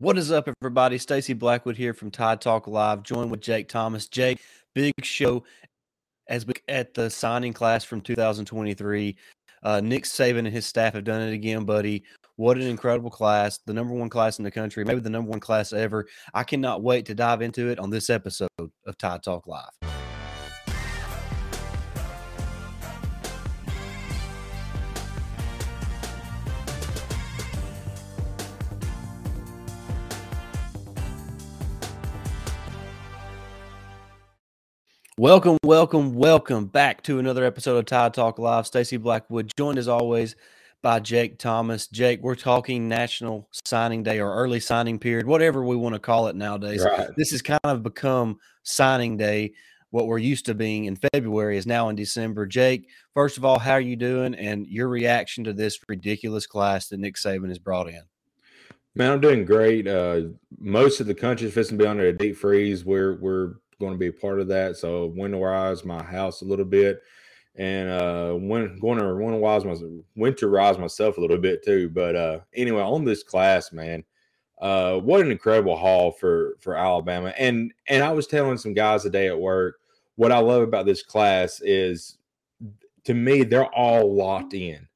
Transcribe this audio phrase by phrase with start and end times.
[0.00, 0.96] What is up, everybody?
[0.96, 4.06] Stacey Blackwood here from Tide Talk Live, joined with Jake Thomas.
[4.06, 4.40] Jake,
[4.72, 5.42] big show
[6.28, 9.16] as we at the signing class from 2023.
[9.64, 12.04] Uh, Nick Saban and his staff have done it again, buddy.
[12.36, 15.40] What an incredible class, the number one class in the country, maybe the number one
[15.40, 16.06] class ever.
[16.32, 19.97] I cannot wait to dive into it on this episode of Tide Talk Live.
[35.18, 38.68] Welcome, welcome, welcome back to another episode of Tide Talk Live.
[38.68, 40.36] Stacey Blackwood, joined as always
[40.80, 41.88] by Jake Thomas.
[41.88, 46.28] Jake, we're talking National Signing Day or early signing period, whatever we want to call
[46.28, 46.84] it nowadays.
[46.84, 47.08] Right.
[47.16, 49.54] This has kind of become signing day.
[49.90, 52.46] What we're used to being in February is now in December.
[52.46, 56.86] Jake, first of all, how are you doing, and your reaction to this ridiculous class
[56.90, 58.02] that Nick Saban has brought in?
[58.94, 59.88] Man, I'm doing great.
[59.88, 60.26] Uh,
[60.60, 62.84] most of the country's fixing to be under a deep freeze.
[62.84, 64.76] We're we're going to be a part of that.
[64.76, 67.02] So winterize my house a little bit,
[67.56, 71.88] and uh, when going to winterize my winterize myself a little bit too.
[71.88, 74.04] But uh, anyway, on this class, man,
[74.60, 77.32] uh, what an incredible haul for for Alabama.
[77.38, 79.76] And and I was telling some guys today at work
[80.18, 82.18] what I love about this class is
[83.04, 84.88] to me they're all locked in.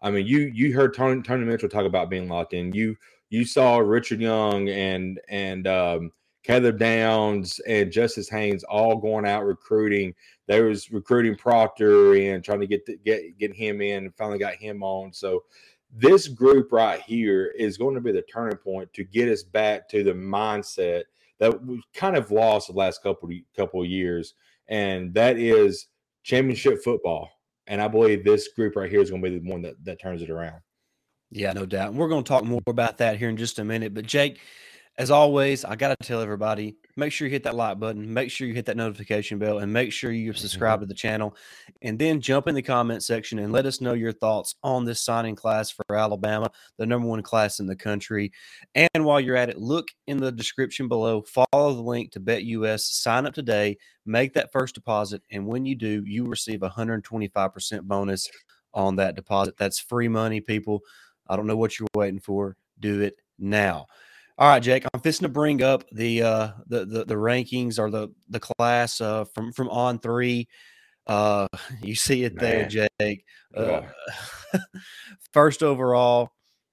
[0.00, 2.72] I mean, you you heard Tony, Tony Mitchell talk about being locked in.
[2.72, 2.96] You
[3.30, 6.12] you saw Richard Young and and um,
[6.42, 10.14] Caleb Downs and Justice Haynes all going out recruiting.
[10.46, 14.38] They was recruiting Proctor and trying to get the, get get him in and finally
[14.38, 15.12] got him on.
[15.12, 15.44] So
[15.92, 19.88] this group right here is going to be the turning point to get us back
[19.90, 21.02] to the mindset
[21.38, 24.34] that we kind of lost the last couple couple years,
[24.68, 25.86] and that is
[26.22, 27.30] championship football.
[27.66, 30.00] And I believe this group right here is going to be the one that, that
[30.00, 30.60] turns it around.
[31.30, 31.90] Yeah, no doubt.
[31.90, 33.94] And we're going to talk more about that here in just a minute.
[33.94, 34.40] But Jake,
[35.00, 38.30] as always, I got to tell everybody make sure you hit that like button, make
[38.30, 40.82] sure you hit that notification bell, and make sure you subscribe mm-hmm.
[40.82, 41.34] to the channel.
[41.80, 45.00] And then jump in the comment section and let us know your thoughts on this
[45.00, 48.30] signing class for Alabama, the number one class in the country.
[48.74, 52.80] And while you're at it, look in the description below, follow the link to BetUS,
[52.80, 55.22] sign up today, make that first deposit.
[55.30, 58.28] And when you do, you receive a 125% bonus
[58.74, 59.56] on that deposit.
[59.56, 60.82] That's free money, people.
[61.26, 62.58] I don't know what you're waiting for.
[62.78, 63.86] Do it now.
[64.40, 64.86] All right, Jake.
[64.94, 68.98] I'm fixing to bring up the uh the the, the rankings or the the class
[68.98, 70.46] uh from from On3.
[71.06, 71.46] Uh
[71.82, 73.24] you see it there, Jake.
[73.54, 73.82] Uh,
[75.34, 76.30] first overall,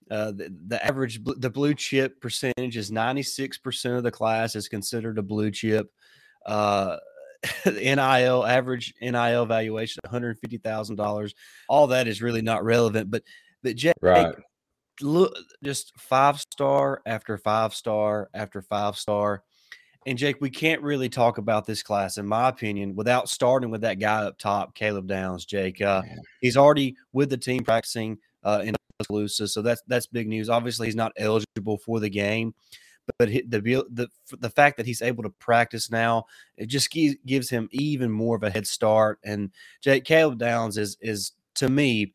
[0.10, 5.18] uh the, the average the blue chip percentage is 96% of the class is considered
[5.18, 5.92] a blue chip.
[6.46, 6.96] Uh
[7.66, 11.34] NIL average NIL valuation $150,000.
[11.68, 13.24] All that is really not relevant, but
[13.62, 14.34] but Jake, right
[15.02, 19.44] look just five star after five star after five star.
[20.06, 23.82] And Jake, we can't really talk about this class, in my opinion, without starting with
[23.82, 25.44] that guy up top, Caleb Downs.
[25.44, 26.02] Jake, uh,
[26.40, 30.50] he's already with the team practicing uh, in Tuscaloosa, so that's that's big news.
[30.50, 32.56] Obviously, he's not eligible for the game,
[33.20, 34.08] but the the
[34.40, 36.26] the fact that he's able to practice now,
[36.56, 39.20] it just gives him even more of a head start.
[39.26, 42.14] And Jake Caleb Downs is is to me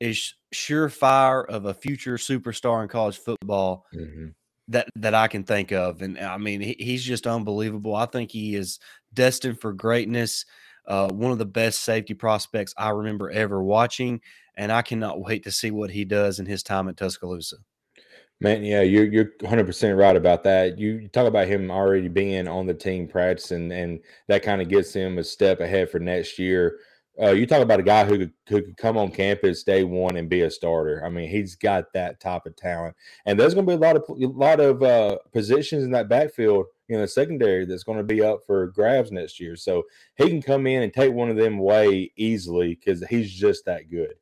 [0.00, 4.28] is surefire of a future superstar in college football mm-hmm.
[4.68, 6.02] that that I can think of.
[6.02, 7.94] And I mean, he, he's just unbelievable.
[7.94, 8.78] I think he is
[9.12, 10.44] destined for greatness.
[10.86, 14.22] Uh, one of the best safety prospects I remember ever watching,
[14.56, 17.56] and I cannot wait to see what he does in his time at Tuscaloosa.
[18.40, 20.78] Man, yeah, you're you're 100 percent right about that.
[20.78, 24.68] You, you talk about him already being on the team practicing, and that kind of
[24.68, 26.78] gets him a step ahead for next year.
[27.20, 30.16] Uh, you talk about a guy who could, who could come on campus day one
[30.16, 31.02] and be a starter.
[31.04, 32.94] I mean, he's got that type of talent,
[33.26, 36.08] and there's going to be a lot of a lot of uh, positions in that
[36.08, 39.56] backfield, you know, secondary that's going to be up for grabs next year.
[39.56, 39.82] So
[40.16, 43.90] he can come in and take one of them away easily because he's just that
[43.90, 44.14] good.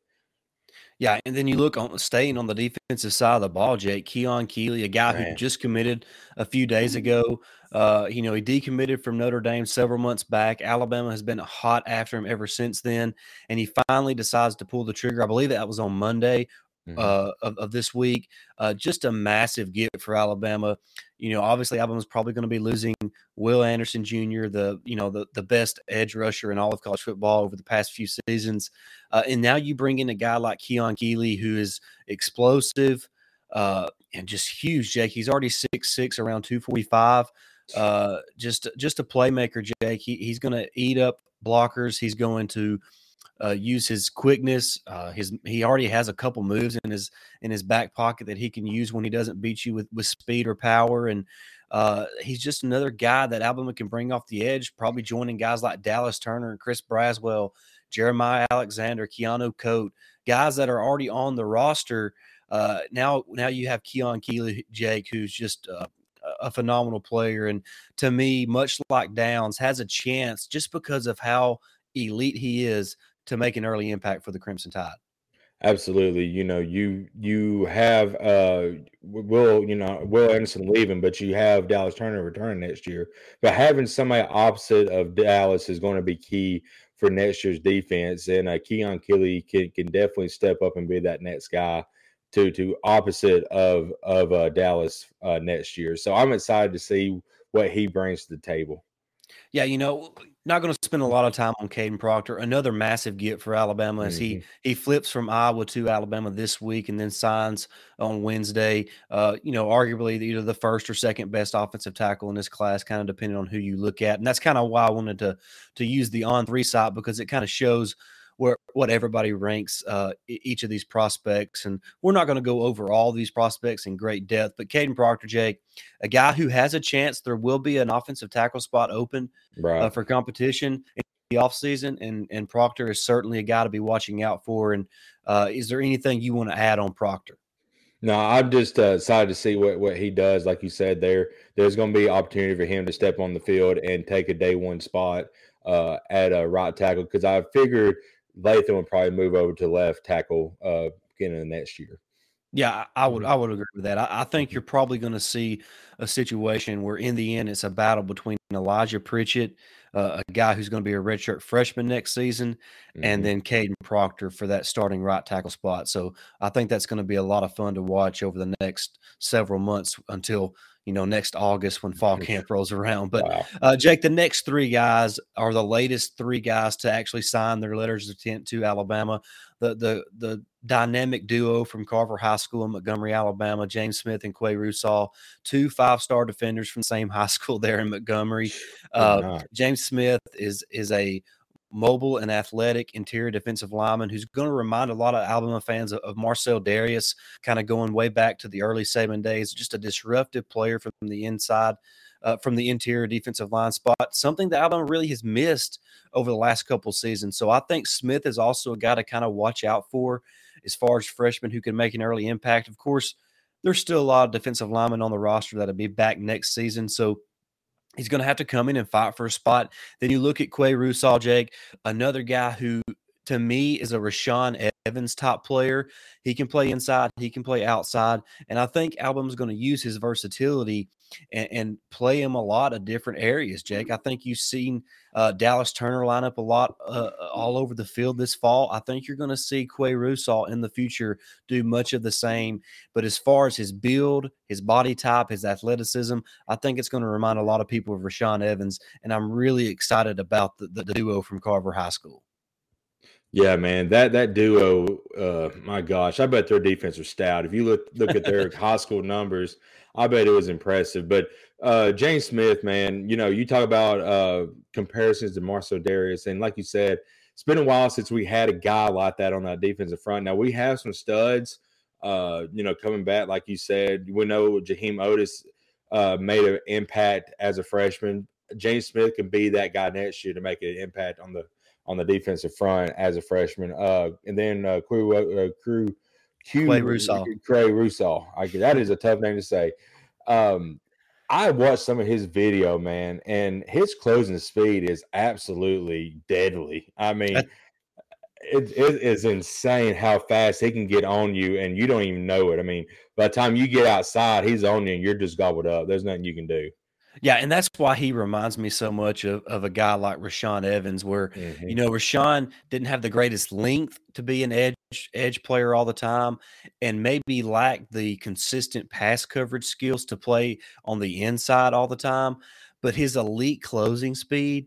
[0.99, 4.07] Yeah, and then you look on staying on the defensive side of the ball, Jake
[4.07, 5.23] Keon Keeley, a guy Man.
[5.23, 6.07] who just committed
[6.39, 7.43] a few days ago.
[7.71, 10.63] Uh, you know, he decommitted from Notre Dame several months back.
[10.63, 13.15] Alabama has been hot after him ever since then,
[13.51, 15.23] and he finally decides to pull the trigger.
[15.23, 16.49] I believe that was on Monday
[16.89, 16.99] mm-hmm.
[16.99, 18.29] uh, of, of this week.
[18.59, 20.79] Uh, just a massive gift for Alabama.
[21.19, 22.95] You know, obviously Alabama's probably going to be losing
[23.37, 27.03] Will Anderson Jr., the you know the the best edge rusher in all of college
[27.03, 28.71] football over the past few seasons,
[29.13, 33.09] uh, and now you bring in a guy like Keon Keeley who is explosive
[33.53, 34.93] uh, and just huge.
[34.93, 37.27] Jake, he's already six six, around two forty five.
[37.75, 40.01] Uh, just just a playmaker, Jake.
[40.01, 41.99] He, he's going to eat up blockers.
[41.99, 42.79] He's going to
[43.43, 44.81] uh, use his quickness.
[44.87, 47.11] Uh, his he already has a couple moves in his
[47.43, 50.07] in his back pocket that he can use when he doesn't beat you with with
[50.07, 51.09] speed or power.
[51.09, 51.27] And
[51.71, 54.75] uh, he's just another guy that Alabama can bring off the edge.
[54.77, 57.51] Probably joining guys like Dallas Turner and Chris Braswell,
[57.91, 59.91] Jeremiah Alexander, Keanu Koht,
[60.27, 62.15] guys that are already on the roster.
[62.51, 65.87] Uh, now, now you have Keon Keeley, Jake, who's just uh,
[66.41, 67.63] a phenomenal player, and
[67.97, 71.59] to me, much like Downs, has a chance just because of how
[71.97, 74.93] elite he is to make an early impact for the Crimson Tide.
[75.63, 76.25] Absolutely.
[76.25, 78.69] You know, you you have uh
[79.03, 83.09] Will, you know, Will Anderson leaving, but you have Dallas Turner returning next year.
[83.41, 86.63] But having somebody opposite of Dallas is going to be key
[86.97, 88.29] for next year's defense.
[88.29, 91.85] And uh, Keon Keeley can, can definitely step up and be that next guy
[92.33, 95.97] to to opposite of of uh, Dallas uh, next year.
[95.97, 97.19] So I'm excited to see
[97.53, 98.85] what he brings to the table.
[99.53, 100.15] Yeah, you know,
[100.47, 102.37] not going to spend a lot of time on Kadyn Proctor.
[102.37, 104.39] Another massive get for Alabama as mm-hmm.
[104.39, 107.67] he he flips from Iowa to Alabama this week and then signs
[107.99, 108.87] on Wednesday.
[109.11, 112.85] Uh, you know, arguably either the first or second best offensive tackle in this class,
[112.85, 114.19] kind of depending on who you look at.
[114.19, 115.37] And that's kind of why I wanted to
[115.75, 117.97] to use the On3 site because it kind of shows
[118.37, 121.65] where what everybody ranks uh, each of these prospects.
[121.65, 124.95] And we're not going to go over all these prospects in great depth, but Kadyn
[124.95, 125.61] Proctor, Jake,
[126.01, 127.21] a guy who has a chance.
[127.21, 129.83] There will be an offensive tackle spot open right.
[129.83, 133.81] uh, for competition in the offseason, and and Proctor is certainly a guy to be
[133.81, 134.73] watching out for.
[134.73, 134.87] And
[135.27, 137.39] uh, is there anything you want to add on Proctor?
[138.03, 140.45] No, I'm just uh, excited to see what, what he does.
[140.45, 143.41] Like you said, there there's going to be opportunity for him to step on the
[143.41, 145.27] field and take a day one spot
[145.65, 147.97] uh, at a right tackle because I figured
[148.37, 150.89] Latham would probably move over to left tackle uh,
[151.19, 151.99] beginning of next year.
[152.53, 153.33] Yeah, I would mm-hmm.
[153.33, 153.99] I would agree with that.
[153.99, 155.63] I, I think you're probably going to see
[155.99, 159.57] a situation where in the end it's a battle between Elijah Pritchett,
[159.95, 163.05] uh, a guy who's going to be a redshirt freshman next season, mm-hmm.
[163.05, 165.89] and then Kadyn Proctor for that starting right tackle spot.
[165.89, 168.55] So I think that's going to be a lot of fun to watch over the
[168.61, 170.55] next several months until
[170.87, 173.11] you know, next August when fall camp rolls around.
[173.11, 173.47] But wow.
[173.61, 177.77] uh, Jake, the next three guys are the latest three guys to actually sign their
[177.77, 179.21] letters of intent to Alabama.
[179.59, 184.35] The the the dynamic duo from Carver High School in Montgomery, Alabama, James Smith and
[184.35, 185.09] Qua Russaw,
[185.43, 188.53] two five star defenders from the same high school there in Montgomery.
[188.93, 191.21] Uh, James Smith is is a
[191.73, 195.93] mobile and athletic interior defensive lineman who's going to remind a lot of Alabama fans
[195.93, 199.53] of, of Marcell Dareus, kind of going way back to the early Saban days.
[199.53, 201.75] Just a disruptive player from the inside,
[202.23, 205.81] uh, from the interior defensive line spot, something that Alabama really has missed
[206.13, 207.37] over the last couple seasons.
[207.37, 210.23] So I think Smith is also a guy to kind of watch out for
[210.65, 212.69] as far as freshmen who can make an early impact.
[212.69, 213.15] Of course,
[213.63, 216.89] there's still a lot of defensive linemen on the roster that'll be back next season.
[216.89, 217.21] So
[217.97, 219.73] He's going to have to come in and fight for a spot.
[220.01, 221.53] Then you look at Qua Russaw, Jake,
[221.85, 222.83] another guy who
[223.27, 225.89] to me is a Rashaan Evans top player.
[226.23, 229.83] He can play inside, he can play outside, and I think Alabama's going to use
[229.83, 230.89] his versatility
[231.33, 233.63] and, and, play him a lot of different areas.
[233.63, 234.83] Jake, I think you've seen
[235.15, 238.71] uh, Dallas Turner line up a lot uh, all over the field this fall.
[238.71, 241.19] I think you're going to see Qua Russaw in the future
[241.49, 242.61] do much of the same.
[242.93, 246.19] But as far as his build, his body type, his athleticism,
[246.49, 249.31] I think it's going to remind a lot of people of Rashaan Evans, and I'm
[249.31, 252.23] really excited about the, the duo from Carver High School.
[253.37, 257.45] Yeah, man, that that duo, uh, my gosh, I bet their defense was stout.
[257.45, 259.59] If you look look at their high school numbers,
[259.95, 261.07] I bet it was impressive.
[261.07, 261.29] But
[261.63, 266.41] uh, James Smith, man, you know, you talk about uh, comparisons to Marcell Dareus, and
[266.41, 266.99] like you said,
[267.35, 270.25] it's been a while since we had a guy like that on that defensive front.
[270.25, 271.59] Now we have some studs,
[272.03, 273.29] uh, you know, coming back.
[273.29, 275.45] Like you said, we know Jaheim Oatis
[275.93, 278.27] uh, made an impact as a freshman.
[278.57, 281.45] James Smith can be that guy next year to make an impact on the
[281.89, 283.73] on the defensive front as a freshman.
[283.73, 285.95] Uh, and then uh, Crew, uh, Crew,
[286.45, 287.25] Q, Clay Russaw.
[287.45, 288.27] Cray Russaw.
[288.37, 289.73] I, that is a tough name to say.
[290.27, 290.81] Um,
[291.29, 296.93] I watched some of his video, man, and his closing speed is absolutely deadly.
[296.97, 301.89] I mean, it, it is insane how fast he can get on you, and you
[301.89, 302.61] don't even know it.
[302.61, 305.67] I mean, by the time you get outside, he's on you, and you're just gobbled
[305.67, 305.89] up.
[305.89, 306.71] There's nothing you can do.
[307.23, 310.65] Yeah, and that's why he reminds me so much of, of a guy like Rashaan
[310.65, 311.69] Evans, where mm-hmm.
[311.69, 314.75] you know Rashaan didn't have the greatest length to be an edge
[315.15, 316.39] edge player all the time,
[316.83, 321.97] and maybe lacked the consistent pass coverage skills to play on the inside all the
[321.97, 322.37] time.
[322.83, 324.67] But his elite closing speed,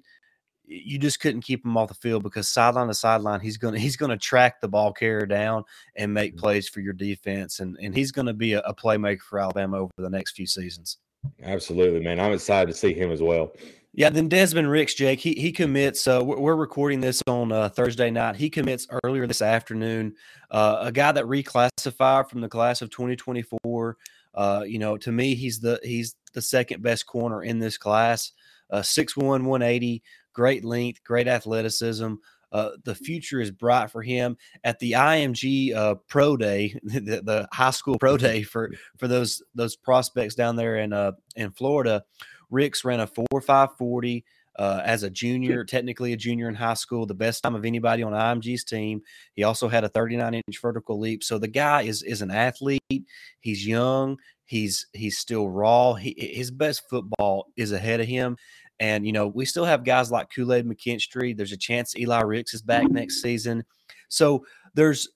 [0.65, 3.95] you just couldn't keep him off the field because sideline to sideline, he's gonna he's
[3.95, 5.63] gonna track the ball carrier down
[5.95, 6.39] and make mm-hmm.
[6.39, 9.91] plays for your defense, and and he's gonna be a, a playmaker for Alabama over
[9.97, 10.97] the next few seasons.
[11.43, 12.19] Absolutely, man.
[12.19, 13.51] I'm excited to see him as well.
[13.93, 16.07] Yeah, then Desmond Ricks, Jake, he he commits.
[16.07, 18.35] Uh, we're recording this on uh, Thursday night.
[18.35, 20.15] He commits earlier this afternoon.
[20.51, 23.97] Uh, a guy that reclassified from the class of 2024.
[24.35, 28.31] Uh, you know, to me, he's the he's the second best corner in this class.
[28.71, 32.13] Uh, 6'1", 180, great length, great athleticism.
[32.51, 37.47] Uh, the future is bright for him at the IMG uh, Pro Day, the, the,
[37.51, 42.03] high school pro day for for those those prospects down there in uh, in Florida.
[42.49, 44.25] Ricks ran a four five forty
[44.59, 48.03] uh, as a junior, technically a junior in high school, the best time of anybody
[48.03, 49.01] on IMG's team.
[49.35, 51.23] He also had a 39 inch vertical leap.
[51.23, 53.05] So the guy is is an athlete.
[53.39, 54.17] He's young.
[54.43, 55.93] He's he's still raw.
[55.93, 58.35] He, his best football is ahead of him.
[58.79, 61.35] And, you know, we still have guys like Kool Aid McKinstry.
[61.35, 63.65] There's a chance Eli Ricks is back next season.
[64.07, 65.09] So there's,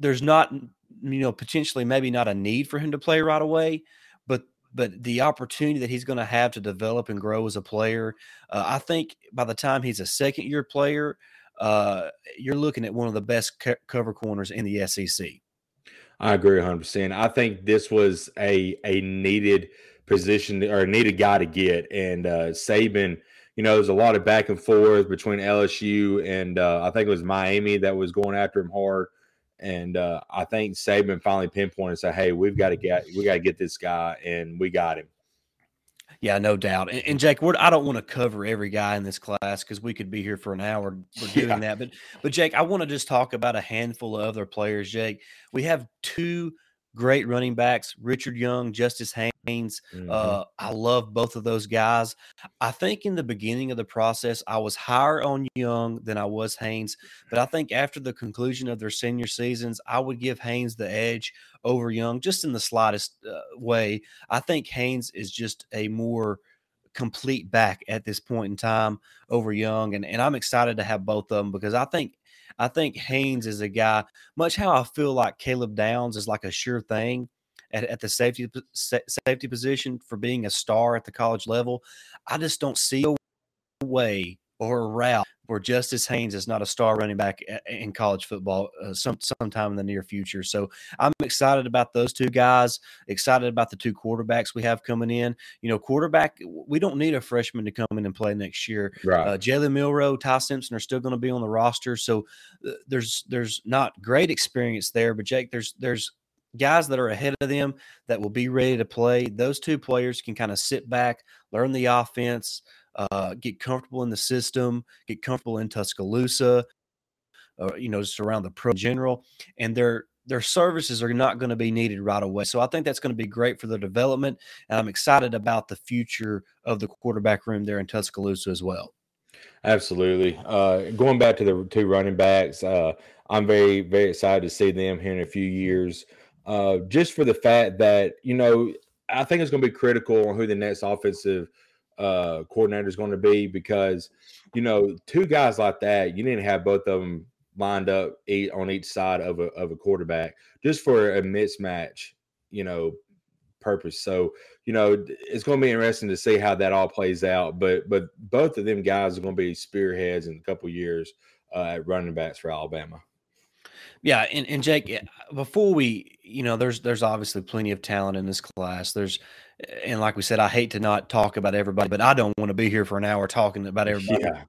[0.00, 3.82] there's not, you know, potentially maybe not a need for him to play right away,
[4.26, 4.42] but,
[4.74, 8.14] but the opportunity that he's going to have to develop and grow as a player,
[8.50, 11.18] uh, I think by the time he's a second year player,
[11.60, 15.28] uh, you're looking at one of the best cover corners in the SEC.
[16.18, 17.12] I agree 100%.
[17.12, 19.70] I think this was a a needed
[20.06, 21.86] position or need a guy to get.
[21.90, 23.18] And uh, Saban,
[23.56, 27.06] you know, there's a lot of back and forth between LSU and uh, I think
[27.06, 29.06] it was Miami that was going after him hard.
[29.60, 33.24] And uh, I think Saban finally pinpointed and said, "Hey, we've got to get we
[33.24, 35.06] got to get this guy, and we got him."
[36.20, 36.90] Yeah, no doubt.
[36.90, 39.94] And, and Jake, I don't want to cover every guy in this class because we
[39.94, 41.58] could be here for an hour for doing yeah.
[41.58, 41.78] that.
[41.78, 41.90] But
[42.22, 44.90] but Jake, I want to just talk about a handful of other players.
[44.90, 45.20] Jake,
[45.52, 46.54] we have two
[46.94, 49.80] great running backs, Richard Young, Justice Haynes.
[49.94, 50.10] Mm-hmm.
[50.10, 52.14] Uh, I love both of those guys.
[52.60, 56.24] I think in the beginning of the process, I was higher on Young than I
[56.24, 56.96] was Haynes,
[57.30, 60.90] but I think after the conclusion of their senior seasons, I would give Haynes the
[60.90, 61.32] edge
[61.64, 64.02] over Young just in the slightest uh, way.
[64.28, 66.38] I think Haynes is just a more
[66.94, 69.94] complete back at this point in time over Young.
[69.94, 72.18] And, and I'm excited to have both of them because I think
[72.58, 74.04] I think Haynes is a guy,
[74.36, 77.28] much how I feel like Caleb Downs is like a sure thing
[77.72, 81.82] at, at the safety safety position for being a star at the college level.
[82.28, 86.66] I just don't see a way or a route where Justice Haynes is not a
[86.66, 90.44] star running back in college football uh, some sometime in the near future.
[90.44, 92.78] So I'm excited about those two guys.
[93.08, 95.34] Excited about the two quarterbacks we have coming in.
[95.60, 98.92] You know, quarterback we don't need a freshman to come in and play next year.
[99.04, 99.26] Right.
[99.26, 101.96] Uh, Jalen Milroe, Ty Simpson are still going to be on the roster.
[101.96, 102.24] So
[102.66, 106.12] uh, there's there's not great experience there, but Jake, there's there's
[106.56, 107.74] guys that are ahead of them
[108.06, 109.26] that will be ready to play.
[109.26, 112.62] Those two players can kind of sit back, learn the offense
[112.96, 116.64] uh, get comfortable in the system, get comfortable in Tuscaloosa,
[117.60, 119.24] uh, you know, just around the pro general,
[119.58, 122.44] and their their services are not going to be needed right away.
[122.44, 125.68] So I think that's going to be great for their development, and I'm excited about
[125.68, 128.94] the future of the quarterback room there in Tuscaloosa as well.
[129.64, 130.38] Absolutely.
[130.44, 132.92] Uh, going back to the two running backs, uh,
[133.30, 136.06] I'm very very excited to see them here in a few years.
[136.44, 138.72] Uh, just for the fact that you know,
[139.08, 141.48] I think it's going to be critical on who the next offensive
[141.98, 144.10] uh, coordinator is going to be because
[144.54, 148.50] you know two guys like that you to have both of them lined up eight
[148.52, 152.12] on each side of a of a quarterback just for a mismatch
[152.50, 152.92] you know
[153.60, 154.32] purpose so
[154.64, 157.88] you know it's going to be interesting to see how that all plays out but
[157.88, 161.12] but both of them guys are going to be spearheads in a couple years
[161.54, 163.00] uh, at running backs for alabama
[164.02, 165.00] yeah, and, and Jake,
[165.32, 168.92] before we, you know, there's there's obviously plenty of talent in this class.
[168.92, 169.20] There's,
[169.84, 172.50] and like we said, I hate to not talk about everybody, but I don't want
[172.50, 174.22] to be here for an hour talking about everybody.
[174.22, 174.44] Yeah.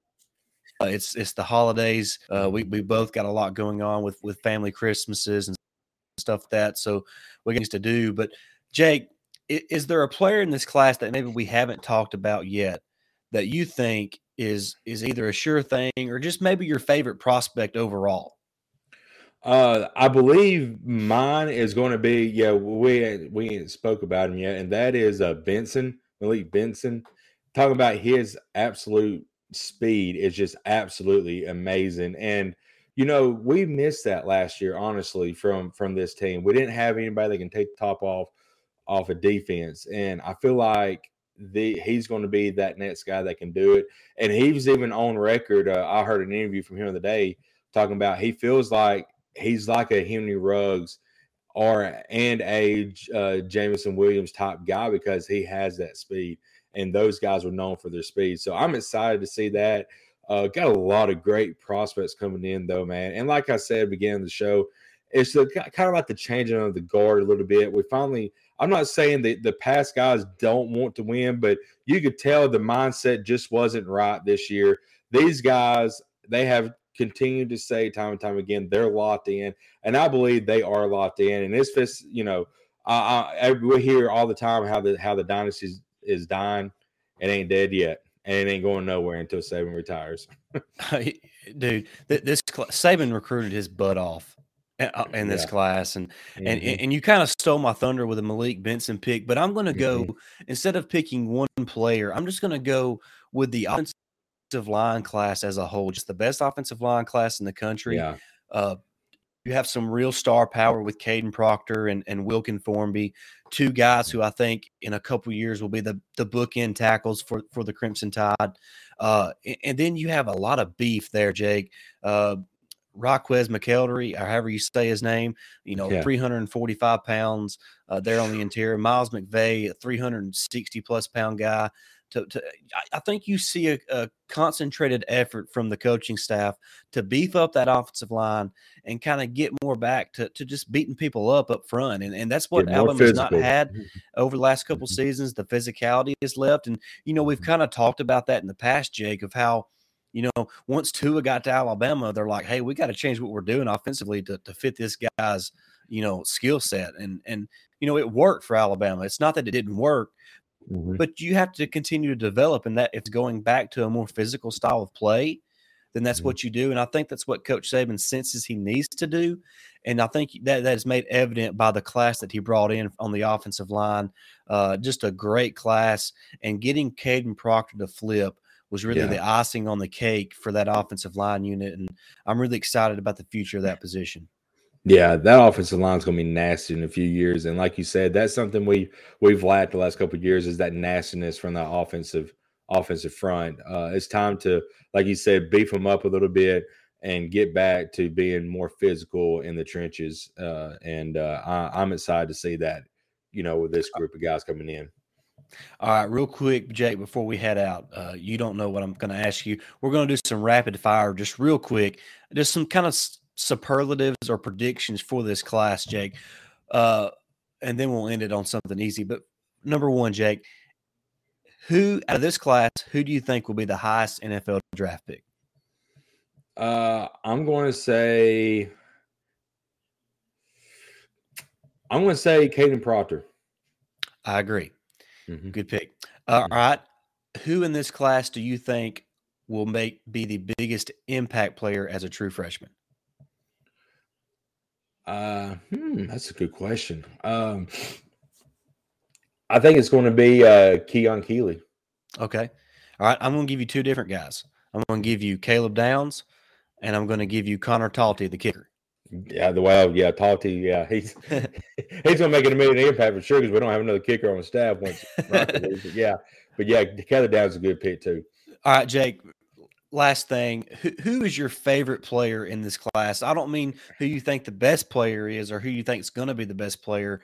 [0.82, 2.20] Uh, it's it's the holidays.
[2.30, 5.58] Uh, we we both got a lot going on with with family Christmases and
[6.20, 6.78] stuff like that.
[6.78, 7.06] So
[7.46, 8.14] we got things to do.
[8.14, 8.32] But
[8.72, 9.08] Jake,
[9.50, 12.82] is, is there a player in this class that maybe we haven't talked about yet
[13.32, 17.78] that you think is is either a sure thing or just maybe your favorite prospect
[17.78, 18.34] overall?
[19.44, 22.54] Uh, I believe mine is going to be yeah.
[22.54, 27.04] We we ain't spoke about him yet, and that is uh Benson Malik Benson.
[27.54, 32.56] Talking about his absolute speed is just absolutely amazing, and
[32.96, 34.78] you know we missed that last year.
[34.78, 38.30] Honestly, from from this team, we didn't have anybody that can take the top off
[38.88, 43.04] off a of defense, and I feel like the he's going to be that next
[43.04, 43.88] guy that can do it.
[44.18, 45.68] And he was even on record.
[45.68, 47.38] Uh, I heard an interview from him the day
[47.74, 51.00] talking about he feels like he's like a Henry Ruggs
[51.56, 56.40] or and a uh, Jameson Williams type guy because he has that speed,
[56.74, 58.40] and those guys were known for their speed.
[58.40, 59.88] So I'm excited to see that.
[60.30, 63.14] Uh, got a lot of great prospects coming in though, man.
[63.14, 64.68] And like I said, beginning of the show,
[65.12, 67.72] it's the, kind of like the changing of the guard a little bit.
[67.72, 72.02] We finally, I'm not saying that the past guys don't want to win, but you
[72.02, 74.80] could tell the mindset just wasn't right this year.
[75.12, 79.98] These guys, they have continued to say time and time again they're locked in, and
[79.98, 81.44] I believe they are locked in.
[81.44, 82.46] And this fits, you know,
[82.86, 86.72] I, I, we hear all the time how the how the dynasty is, is dying.
[87.20, 90.28] It ain't dead yet, and it ain't going nowhere until Saban retires.
[91.58, 94.36] Dude, this Saban recruited his butt off
[94.80, 95.50] uh, in this yeah.
[95.50, 96.48] class, and mm-hmm.
[96.48, 99.28] and and you kind of stole my thunder with a Malik Benson pick.
[99.28, 100.44] But I'm going to go mm-hmm.
[100.48, 103.00] instead of picking one player, I'm just going to go
[103.32, 103.94] with the offensive
[104.68, 107.96] line class as a whole, just the best offensive line class in the country.
[107.98, 108.16] Yeah.
[108.52, 108.76] Uh,
[109.46, 113.14] you have some real star power with Kadyn Proctor and, and Wilkin Formby,
[113.52, 117.22] two guys who I think in a couple years will be the the bookend tackles
[117.22, 118.52] for for the Crimson Tide.
[119.00, 119.32] Uh,
[119.64, 121.72] and then you have a lot of beef there, Jake.
[122.02, 122.38] Uh,
[122.96, 126.04] Raquez McElderry, or however you say his name, you know, yeah.
[126.04, 127.58] 345 pounds
[127.90, 128.78] uh, there on the interior.
[128.78, 131.72] Miles McVay, a 360 plus pound guy
[132.14, 132.44] to, to
[132.92, 136.56] I think you see a, a, concentrated effort from the coaching staff
[136.92, 138.52] to beef up that offensive line
[138.84, 142.02] and kind of get more back to, to just beating people up up front.
[142.02, 143.84] And, and that's what Alabama's not had mm-hmm.
[144.16, 144.96] over the last couple mm-hmm.
[144.96, 145.34] seasons.
[145.34, 146.66] The physicality is left.
[146.66, 149.68] And, you know, we've kind of talked about that in the past, Jake, of how,
[150.14, 153.32] you know, once Tua got to Alabama, they're like, hey, we got to change what
[153.32, 155.52] we're doing offensively to, to fit this guy's,
[155.88, 156.94] you know, skill set.
[156.98, 157.48] And, and,
[157.80, 159.04] you know, it worked for Alabama.
[159.04, 160.10] It's not that it didn't work,
[160.72, 160.96] Mm-hmm.
[160.98, 164.08] But you have to continue to develop, and that if going back to a more
[164.08, 165.40] physical style of play,
[165.94, 166.28] then that's mm-hmm.
[166.28, 166.72] what you do.
[166.72, 169.40] And I think that's what Coach Saban senses he needs to do.
[169.86, 172.90] And I think that that is made evident by the class that he brought in
[173.00, 174.12] on the offensive line.
[174.48, 178.40] Uh, just a great class, and getting Kadyn Proctor to flip
[178.72, 179.08] was really yeah.
[179.08, 181.74] the icing on the cake for that offensive line unit.
[181.74, 181.90] And
[182.26, 184.28] I'm really excited about the future of that position.
[184.86, 187.78] Yeah, that offensive line is going to be nasty in a few years, and like
[187.78, 188.90] you said, that's something we
[189.22, 192.34] we've lacked the last couple of years is that nastiness from the offensive
[192.70, 193.60] offensive front.
[193.62, 194.62] Uh, it's time to,
[194.94, 196.66] like you said, beef them up a little bit
[197.02, 200.32] and get back to being more physical in the trenches.
[200.38, 202.84] Uh, and uh, I, am excited to see that,
[203.32, 204.90] you know, with this uh group of guys coming in.
[205.80, 208.94] All right, real quick, Jake, before we head out, uh, you don't know what I'm
[208.94, 209.60] going to ask you.
[209.82, 212.00] We're going to do some rapid fire, just real quick,
[212.34, 212.98] just some kind of
[213.44, 216.16] superlatives or predictions for this class, Jake.
[216.72, 217.10] Uh,
[217.62, 219.04] and then we'll end it on something easy.
[219.04, 219.22] But
[219.64, 220.46] number one, Jake,
[221.68, 225.08] who out of this class, who do you think will be the highest NFL draft
[225.08, 225.24] pick?
[226.58, 228.70] Uh, I'm going to say,
[231.90, 233.26] I'm going to say Kadyn Proctor.
[234.26, 234.72] I agree.
[235.28, 235.50] Mm-hmm.
[235.50, 236.00] Good pick.
[236.28, 236.34] Mm-hmm.
[236.34, 236.80] All right,
[237.44, 239.06] who in this class do you think
[239.48, 242.70] will make be the biggest impact player as a true freshman?
[245.06, 247.06] Uh, hmm, that's a good question.
[247.24, 247.68] Um,
[249.50, 251.62] I think it's going to be uh, Keon Keeley.
[252.20, 252.50] Okay.
[253.00, 253.18] All right.
[253.20, 254.44] I'm going to give you two different guys.
[254.74, 256.24] I'm going to give you Caleb Downs,
[256.82, 258.70] and I'm going to give you Conor Talty, the kicker.
[259.28, 263.22] Yeah, the well, yeah, Talty, yeah, he's he's going to make an immediate impact for
[263.22, 265.06] sure because we don't have another kicker on the staff once.
[265.94, 266.16] yeah,
[266.58, 268.24] but yeah, Caleb Downs is a good pick too.
[268.66, 269.22] All right, Jake
[269.94, 273.22] last thing, who, who is your favorite player in this class?
[273.24, 276.10] I don't mean who you think the best player is or who you think is
[276.10, 277.22] going to be the best player.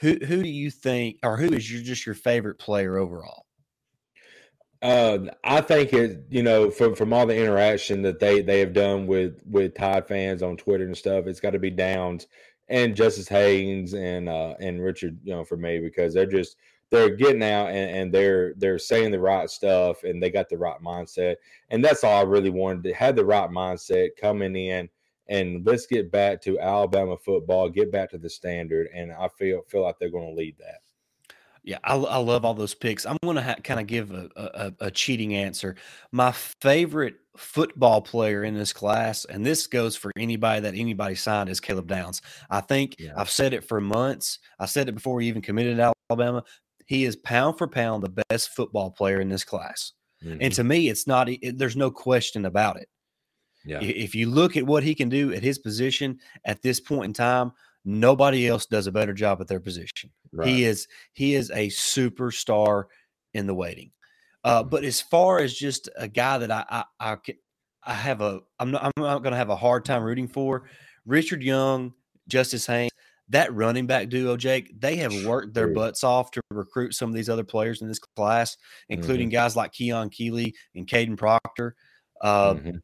[0.00, 3.46] Who who do you think, or who is your just your favorite player overall?
[4.82, 8.72] Uh, I think it, you know, from from all the interaction that they they have
[8.72, 12.26] done with with Tide fans on Twitter and stuff, it's got to be Downs
[12.68, 16.56] and Justice Haynes and uh and Richard, you know, for me because they're just
[16.92, 20.58] they're getting out and, and, they're they're saying the right stuff and they got the
[20.58, 21.36] right mindset
[21.70, 24.88] and that's all i really wanted to have the right mindset coming in
[25.28, 29.62] and let's get back to alabama football get back to the standard and i feel
[29.66, 30.82] feel like they're going to lead that
[31.64, 33.06] yeah, I, I love all those picks.
[33.06, 35.76] I'm going to ha- kind of give a, a, a, cheating answer.
[36.10, 41.48] My favorite football player in this class, and this goes for anybody that anybody signed,
[41.48, 42.20] is Caleb Downs.
[42.50, 43.12] I think yeah.
[43.16, 44.40] I've said it for months.
[44.58, 46.42] I said it before he even committed to Alabama.
[46.86, 49.92] He is pound for pound the best football player in this class.
[50.24, 50.38] Mm-hmm.
[50.40, 52.88] And to me, it's not, it, there's no question about it.
[53.64, 53.80] Yeah.
[53.80, 57.12] If you look at what he can do at his position at this point in
[57.12, 57.52] time,
[57.84, 60.10] nobody else does a better job at their position.
[60.32, 60.48] Right.
[60.48, 62.84] He is he is a superstar
[63.34, 63.92] in the waiting.
[64.44, 64.68] Uh, mm-hmm.
[64.68, 67.16] but as far as just a guy that I I I,
[67.84, 70.64] I have a I'm not I'm not going to have a hard time rooting for
[71.06, 71.92] Richard Young,
[72.28, 72.90] Justice Haynes
[73.28, 77.14] that running back duo, Jake, they have worked their butts off to recruit some of
[77.14, 78.56] these other players in this class,
[78.88, 79.34] including mm-hmm.
[79.34, 81.74] guys like Keon Keeley and Kadyn Proctor.
[82.20, 82.76] Uh, mm-hmm.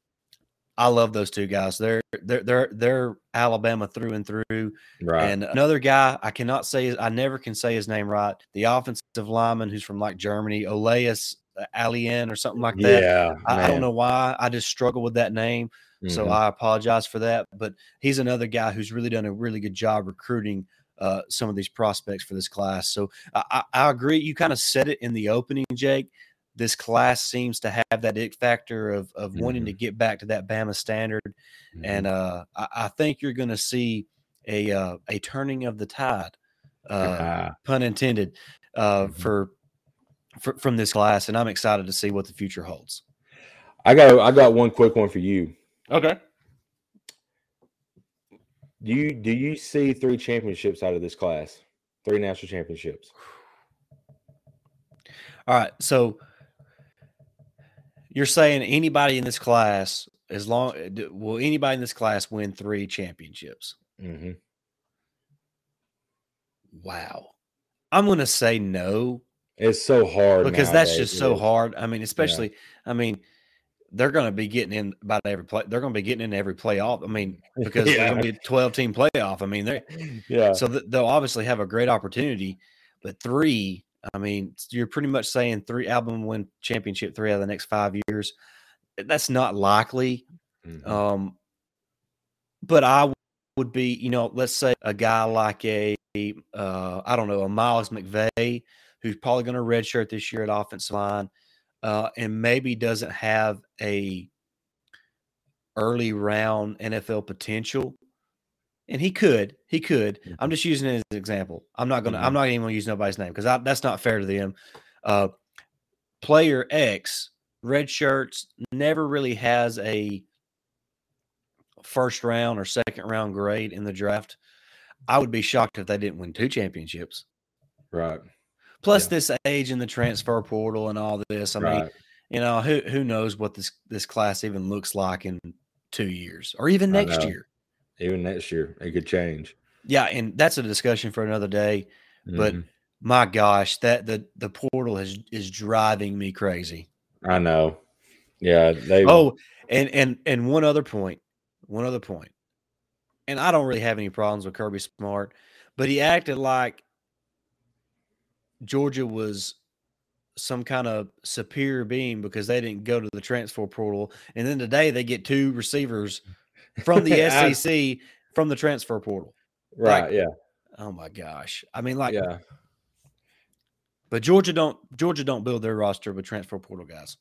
[0.79, 1.77] I love those two guys.
[1.77, 4.73] They're they're they're they're Alabama through and through.
[5.03, 5.25] Right.
[5.25, 8.37] And another guy, I cannot say I never can say his name right.
[8.55, 11.37] The offensive lineman who's from like Germany, Oleas
[11.75, 13.03] Alien or something like that.
[13.03, 13.35] yeah.
[13.47, 14.37] I, I don't know why.
[14.39, 15.71] I just struggle with that name.
[16.07, 16.31] So Mhm.
[16.31, 17.47] I apologize for that.
[17.53, 20.67] But he's another guy who's really done a really good job recruiting
[20.99, 22.89] uh, some of these prospects for this class.
[22.89, 24.19] So I, I, agree.
[24.19, 26.11] You kind of said it in the opening, Jake.
[26.57, 30.27] This class seems to have that it factor of of wanting to get back to
[30.27, 31.23] that Bama standard,
[31.77, 31.85] Mhm.
[31.85, 34.07] and uh, I, I think you're going to see
[34.49, 36.37] a uh, a turning of the tide,
[36.91, 38.37] uh, Ah, pun intended,
[38.75, 39.15] uh, Mhm.
[39.15, 39.51] for,
[40.41, 43.05] for from this class, and I'm excited to see what the future holds.
[43.85, 45.55] I got I got one quick one for you.
[45.91, 46.19] Okay.
[48.83, 51.61] Do you do you see three championships out of this class?
[52.05, 53.11] Three national championships.
[55.47, 55.73] All right.
[55.81, 56.19] So
[58.11, 60.75] you're saying anybody in this class, as long
[61.11, 63.77] will anybody in this class win three championships?
[64.01, 64.33] hmm
[66.83, 67.31] Wow.
[67.91, 69.23] I'm going to say no
[69.57, 71.41] It's so hard because that's just so is.
[71.41, 71.75] hard.
[71.75, 72.53] I mean, especially,
[72.85, 73.21] I mean,
[73.93, 75.63] they're going to be getting in about every play.
[75.67, 77.03] They're going to be getting in every playoff.
[77.03, 78.09] I mean, because Yeah.
[78.11, 79.41] going to be a 12 team playoff.
[79.43, 79.83] I mean, they
[80.29, 80.53] Yeah.
[80.53, 82.59] so th- they'll obviously have a great opportunity.
[83.03, 87.41] But three, I mean, you're pretty much saying three album win championship three out of
[87.41, 88.33] the next five years.
[88.97, 90.27] That's not likely.
[90.67, 90.87] Mhm.
[90.87, 91.39] Um,
[92.63, 93.13] but I
[93.57, 95.97] would be, you know, let's say a guy like a,
[96.53, 98.63] uh, I don't know, a Miles McVay,
[99.03, 101.31] who's probably going to redshirt this year at offensive line,
[101.83, 104.29] uh, and maybe doesn't have a
[105.77, 107.95] early round NFL potential.
[108.89, 110.19] And he could, he could.
[110.39, 111.65] I'm just using it as an example.
[111.77, 112.35] I'm not gonna, I'm Mhm.
[112.35, 114.55] not even gonna use nobody's name because that's not fair to them.
[115.05, 115.29] Uh,
[116.23, 117.31] player X,
[117.63, 120.25] red shirts, never really has a
[121.83, 124.37] first round or second round grade in the draft.
[125.07, 127.27] I would be shocked if they didn't win two championships.
[127.93, 128.21] Right.
[128.83, 129.09] Plus Yeah.
[129.11, 131.57] this age in the transfer portal and all this.
[131.57, 131.91] I mean,
[132.31, 135.39] you know, who who knows what this this class even looks like in
[135.91, 137.47] two years or even next year.
[137.99, 139.57] Even next year, it could change.
[139.85, 141.89] Yeah, and that's a discussion for another day.
[142.27, 142.65] But Mhm.
[143.01, 146.89] my gosh, that the the portal is is driving me crazy.
[147.29, 147.79] I know.
[148.41, 148.73] Yeah.
[148.73, 149.05] They.
[149.05, 149.37] Oh,
[149.69, 151.21] and and and one other point.
[151.67, 152.31] one other point,
[153.27, 155.35] and I don't really have any problems with Kirby Smart,
[155.77, 156.83] but he acted like
[158.65, 159.55] Georgia was
[160.37, 164.59] some kind of superior being because they didn't go to the transfer portal, and then
[164.59, 166.21] today they get two receivers
[166.85, 167.11] from the
[167.55, 167.99] SEC
[168.35, 169.35] from the transfer portal.
[169.77, 170.05] right.
[170.05, 170.27] like- yeah.
[170.81, 171.65] Oh my gosh!
[171.75, 172.39] I mean, like, Yeah.
[174.11, 177.17] but Georgia don't Georgia don't build their roster with transfer portal guys.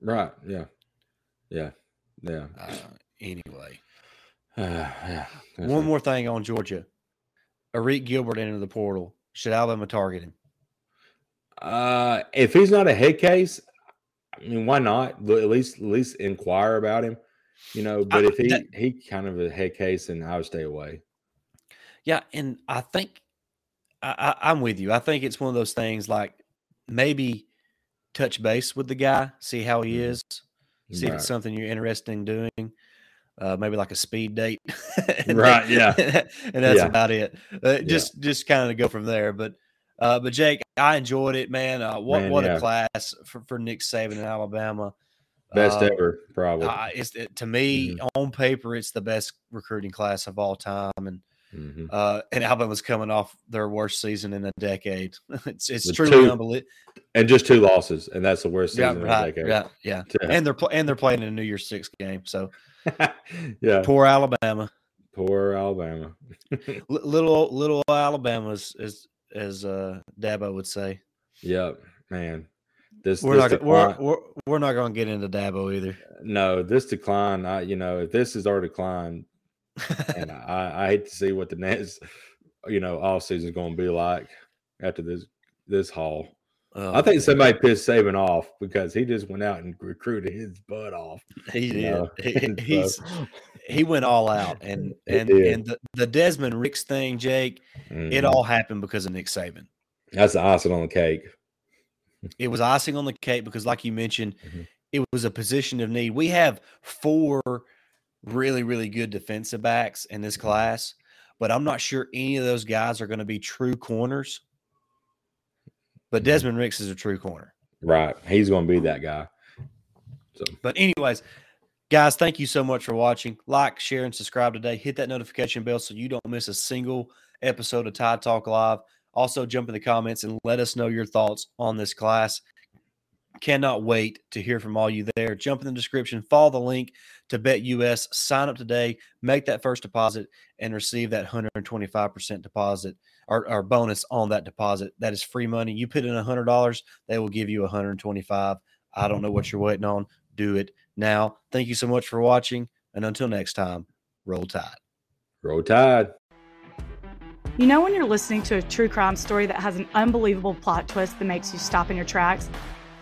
[0.00, 0.30] Right.
[0.46, 0.64] Yeah.
[1.50, 1.70] Yeah.
[2.22, 2.46] Yeah.
[2.58, 2.74] Uh,
[3.20, 3.80] anyway.
[4.56, 5.26] yeah.
[5.56, 6.86] One more thing on Georgia.
[7.74, 9.14] Arik Gilbert entered the portal.
[9.34, 10.32] Should Alabama target him?
[11.62, 13.60] Uh, if he's not a head case,
[14.34, 15.12] I mean, why not?
[15.12, 17.16] At least, at least inquire about him.
[17.74, 20.36] You know, but I- if he that- he kind of a head case, then I
[20.36, 21.00] would stay away.
[22.04, 23.20] Yeah, and I think
[24.02, 24.92] I, I, I'm with you.
[24.92, 26.32] I think it's one of those things like
[26.86, 27.46] maybe
[28.14, 30.00] touch base with the guy, see how he Mhm.
[30.10, 30.24] is,
[30.92, 32.72] see if it's something you're interested in doing.
[33.38, 34.60] Uh, maybe like a speed date,
[35.28, 35.94] Right, yeah.
[35.98, 36.86] and that's Yeah.
[36.86, 37.34] about it.
[37.62, 39.32] Uh, just just kind of go from there.
[39.34, 39.54] But
[39.98, 41.82] uh, but Jake, I enjoyed it, man.
[41.82, 42.56] Uh, what Man, what yeah.
[42.56, 44.92] a class for, for Nick Saban in Alabama.
[45.54, 46.66] Best Uh, ever, probably.
[46.66, 48.06] Uh, it's it, to me Mm-hmm.
[48.16, 51.20] on paper, it's the best recruiting class of all time, and
[51.54, 51.88] Mhm.
[51.90, 55.14] uh, and Alabama's coming off their worst season in a decade.
[55.46, 56.68] it's it's The truly two- unbelievable.
[57.14, 59.48] And just two losses, and that's the worst Yeah, season in a right, decade.
[59.48, 60.02] yeah, yeah.
[60.20, 60.28] Yeah.
[60.28, 62.22] And they're pl- and they're playing in a New Year's Six game.
[62.26, 62.50] So
[63.60, 63.82] yeah.
[63.84, 64.70] poor Alabama,
[65.14, 66.12] Poor Alabama.
[66.88, 71.00] Little little Alabama's as as uh, Dabo would say.
[71.42, 72.46] Yep, man.
[73.04, 75.96] This We're this not gonna- we're, we're we're not going to get into Dabo either.
[76.22, 77.46] no, this decline.
[77.46, 79.24] I you know if this is our decline,
[80.16, 82.00] and I, I hate to see what the next
[82.66, 84.28] you know all season is going to be like
[84.82, 85.26] after this
[85.68, 86.35] this haul.
[86.76, 87.20] I think man.
[87.22, 91.22] somebody pissed Saban off because he just went out and recruited his butt off.
[91.52, 91.92] he did.
[91.92, 92.10] know?
[92.22, 93.00] He- he's
[93.68, 97.62] he went all out, and and and the, the Desmond Ricks thing, Jake.
[97.90, 98.24] It Mhm.
[98.30, 99.66] all happened because of Nick Saban.
[100.12, 101.22] that's the icing on the cake.
[102.38, 104.66] It was icing on the cake because, like you mentioned, Mhm.
[104.92, 106.10] it was a position of need.
[106.10, 107.40] We have four
[108.24, 110.94] really, really good defensive backs in this class,
[111.38, 114.40] but I'm not sure any of those guys are going to be true corners.
[116.10, 116.26] But Mhm.
[116.26, 117.54] Desmond Ricks is a true corner.
[117.82, 119.28] Right, he's going to be that guy.
[120.34, 121.22] So But anyways,
[121.88, 123.36] Guys, thank you so much for watching.
[123.46, 124.74] Like, share, and subscribe today.
[124.74, 128.80] Hit that notification bell so you don't miss a single episode of Tide Talk Live.
[129.14, 132.40] Also, jump in the comments and let us know your thoughts on this class.
[133.40, 135.34] Cannot wait to hear from all you there.
[135.34, 136.92] Jump in the description, follow the link
[137.28, 142.96] to BetUS, sign up today, make that first deposit, and receive that 125% deposit
[143.28, 144.92] or, or bonus on that deposit.
[144.98, 145.72] That is free money.
[145.72, 148.56] You put in $100, they will give you 125
[148.96, 150.06] I don't know what you're waiting on.
[150.34, 151.36] Do it now.
[151.52, 152.68] Thank you so much for watching.
[152.94, 153.86] And until next time,
[154.24, 154.74] roll tide.
[155.42, 156.08] Roll tide.
[157.58, 160.88] You know, when you're listening to a true crime story that has an unbelievable plot
[160.88, 162.48] twist that makes you stop in your tracks?